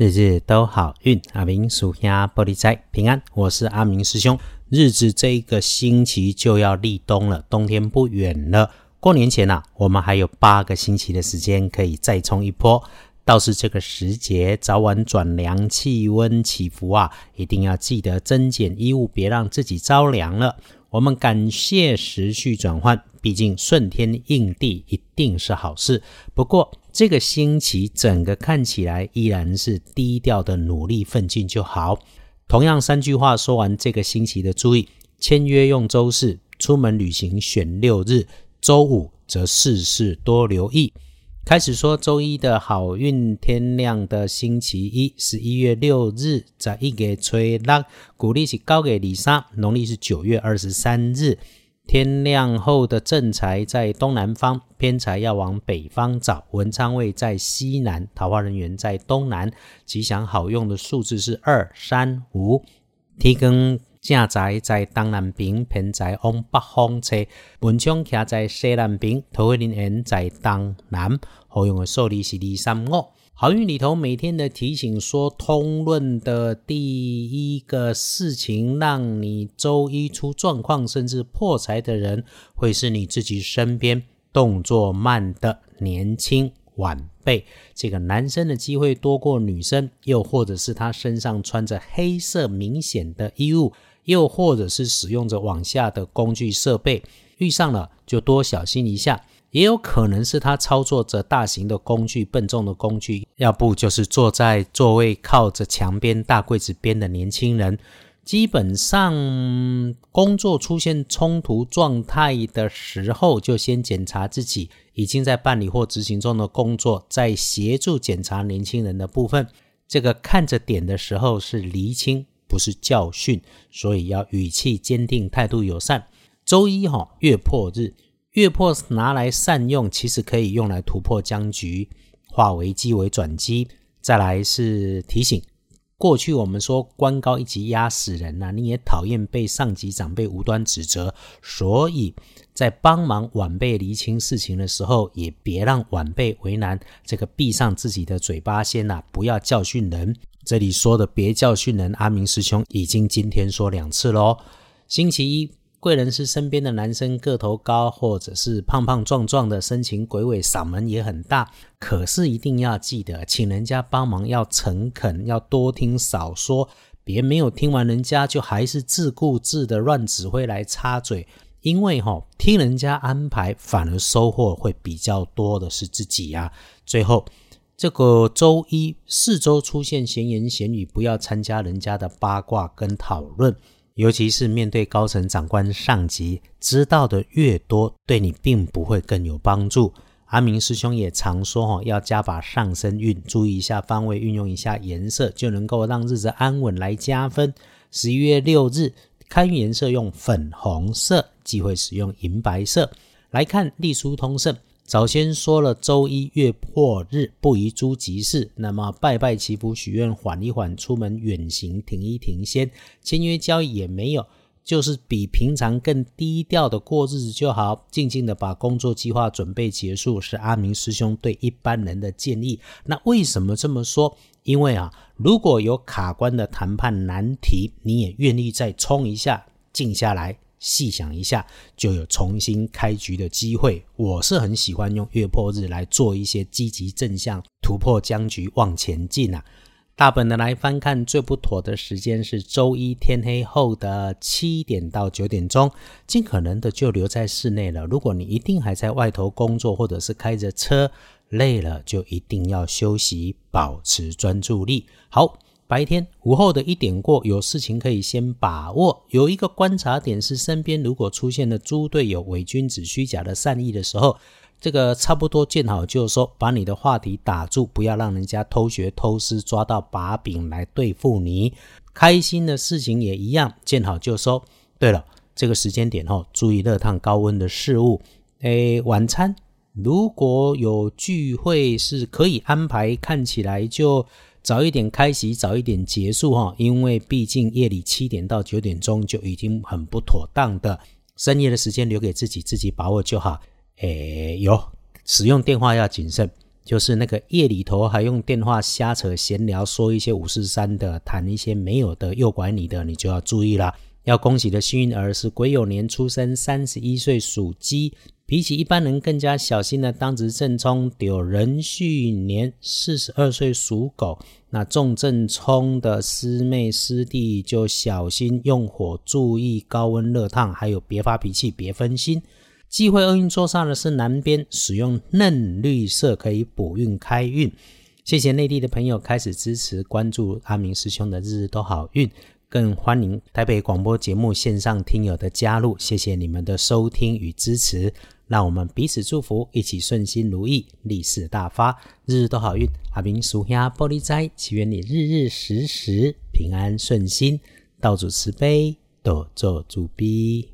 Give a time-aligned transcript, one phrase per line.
[0.00, 3.22] 日日都好运，阿明属下玻璃仔平安。
[3.34, 4.38] 我是阿明师兄。
[4.70, 8.70] 日子这一个星期就要立冬了，冬天不远了。
[8.98, 12.82] 过年前呐，我们还有八个星期的时间可以再冲一波。
[13.26, 20.56] 倒是这个时节早晚转凉，气温起伏啊，一定要记得增减衣物，别让自己着凉了。
[20.88, 26.02] 我们感谢时序转换，毕竟顺天应地一定是好事。
[26.34, 31.98] 不过，这个星期整个看起来依然是低调的努力奋进就好。
[32.48, 38.26] 同样三句话说完，这个星期的注意：签约用周四，出门旅行选六日，
[38.60, 40.92] 周五则事事多留意。
[41.44, 47.84] 开始说周一的好运天亮的星期一，十一月六日，在一月吹浪，
[48.16, 51.38] 古历是高给李莎，农历是九月二十三日。
[51.90, 56.44] 天亮后的正财在东南方，偏财要往北方找。
[56.52, 59.50] 文昌位在西南，桃花人员在东南。
[59.84, 62.64] 吉祥好用的数字是二、三、五。
[63.18, 67.26] 提根正财在东南边，偏财往北方车。
[67.58, 71.18] 文昌徛在西南边，桃花人缘在东南。
[71.48, 73.04] 好用的数字是二、三、五。
[73.42, 82.22] 好运里头每天的提醒说，通论的第一个事情，让你周一出状况甚至破财的人，
[82.54, 87.46] 会是你自己身边动作慢的年轻晚辈。
[87.74, 93.72] 这个男生的机会多过女生，又或者是他身上穿着黑色明显的衣物，
[94.04, 97.02] 又或者是使用着往下的工具设备，
[97.38, 99.24] 遇上了就多小心一下。
[99.50, 107.78] 也有可能是他操作着大型的工具、笨重的工具，要不就是坐在座位靠着墙边大柜子边的年轻人。
[108.22, 109.12] 基本上，
[110.12, 119.48] 工作出现冲突状态的时候，就先检查自己已经在办理或执行中的工作，再协助检查年轻人的部分。
[119.88, 126.06] 这个看着点的时候是厘清，不是教训，所以要语气坚定，态度友善。
[126.44, 127.94] 周一哈月破日。
[128.34, 131.88] 月破拿来善用，其实可以用来突破僵局，
[132.28, 133.66] 化危机为转机。
[134.00, 135.42] 再来是提醒，
[135.98, 142.14] 过去我们说官高一级压死人呐，你也讨厌被上级长辈无端指责，所以
[142.54, 146.78] 在帮忙晚辈厘清事情的时候，也别让晚辈为难。
[147.04, 150.14] 这个闭上自己的嘴巴先呐，不要教训人。
[150.44, 154.38] 这里说的别教训人，阿明师兄已经今天说两次喽。
[154.86, 155.50] 星期一。
[155.80, 161.50] 贵人是身边的男生，个头高，或者是胖胖壮壮的，深情鬼尾，嗓门也很大。
[161.78, 166.68] 可是一定要记得，请人家帮忙要诚恳，要多听少说，
[167.02, 171.26] 别没有听完人家就还是自顾自的乱指挥来插嘴。
[171.62, 176.52] 因为哈，听人家安排，反而收获会比较多的是自己呀。
[176.84, 177.24] 最后，
[177.74, 183.56] 这个周一四周出现闲言闲语，不要参加人家的八卦跟讨论。
[184.00, 189.92] 尤其是面对高层长官、上级，知道的越多，对你并不会更有帮助。
[190.28, 197.52] 阿明师兄也常说，哈，要加把上升运，注意一下方位，运用一下颜色，就能够让日子安稳来加分。
[197.90, 198.90] 十一月六日，
[199.28, 202.90] 开运颜色用粉红色，忌讳使用银白色。
[203.32, 204.56] 来看隶书通胜。
[204.90, 212.68] 早先说了，周一月破日不宜诸吉事，那么拜拜祈福许愿，缓一缓，出门远行停一停先，
[213.00, 214.26] 签约交易也没有，
[214.64, 222.58] 就是比平常更低调的过日子就好，静静的把工作计划准备结束，是阿明师兄对一般人的建议。
[222.84, 224.18] 那为什么这么说？
[224.42, 230.36] 因为啊，如果有卡关的谈判难题，你也愿意再冲一下，静下来。
[230.60, 231.44] 细想一下，
[231.76, 233.82] 就有重新开局的机会。
[233.96, 239.42] 我是很喜欢用月破日来做一些积极正向、突破僵局、往前进啊。
[239.96, 245.70] 大本的来翻看，最不妥的时间是周一天黑后的七点到九点钟，
[246.06, 247.84] 尽可能的就留在室内了。
[247.86, 250.90] 如果你一定还在外头工作，或者是开着车，
[251.28, 254.86] 累了就一定要休息，保持专注力。
[255.08, 255.38] 好。
[255.70, 259.04] 白天午后的一点过，有事情可以先把握。
[259.10, 264.16] 有一个观察点是，身边如果出现了猪队友、伪君子、虚假的善意的时候，
[264.60, 271.52] 这个差不多见好就收，把你的话题打住，不要让人家偷学偷师，抓到把柄来对付你。
[271.94, 274.42] 开心的事情也一样，见好就收。
[274.76, 275.04] 对了，
[275.36, 278.02] 这个时间点哦，注意热烫高温的事物。
[278.40, 279.36] 诶，晚餐
[279.72, 284.04] 如果有聚会是可以安排，看起来就。
[284.42, 290.78] 早一点开席，早一点结束哈，因为毕竟夜里七点到九点钟就已经很不妥当的，
[291.16, 293.40] 深夜的时间留给自己，自己把握就好。
[293.82, 294.60] 诶，有
[295.04, 296.30] 使用电话要谨慎，
[296.64, 303.74] 就是那个夜里头还用电话瞎扯闲聊，说一些五四三的，谈一些没有的诱拐你的，你就要注意了。
[304.04, 307.92] 要恭喜的幸运儿是癸酉年出生，三十一岁属鸡，
[308.30, 310.88] 比起一般人更加小心的当值正冲。
[311.00, 322.22] 有壬戌年四十二岁属狗，那重正冲的师妹师弟就小心用火，注意高温热烫，还有别发脾气，别分心。
[322.68, 327.50] 忌讳厄运坐上的是南边，使用嫩绿色可以补运开运。
[328.04, 332.08] 谢谢内地的朋友开始支持关注阿明师兄的日日都好运。
[332.48, 337.92] 更欢迎台北广播节目线上听友的加入，谢谢你们的收听与支持，
[338.30, 342.64] 让我们彼此祝福，一起顺心如意，利市大发，日日都好运。
[342.92, 347.40] 阿明属下玻璃斋，祈愿你日日时时平安顺心，
[347.80, 350.50] 道主慈悲，多做助逼。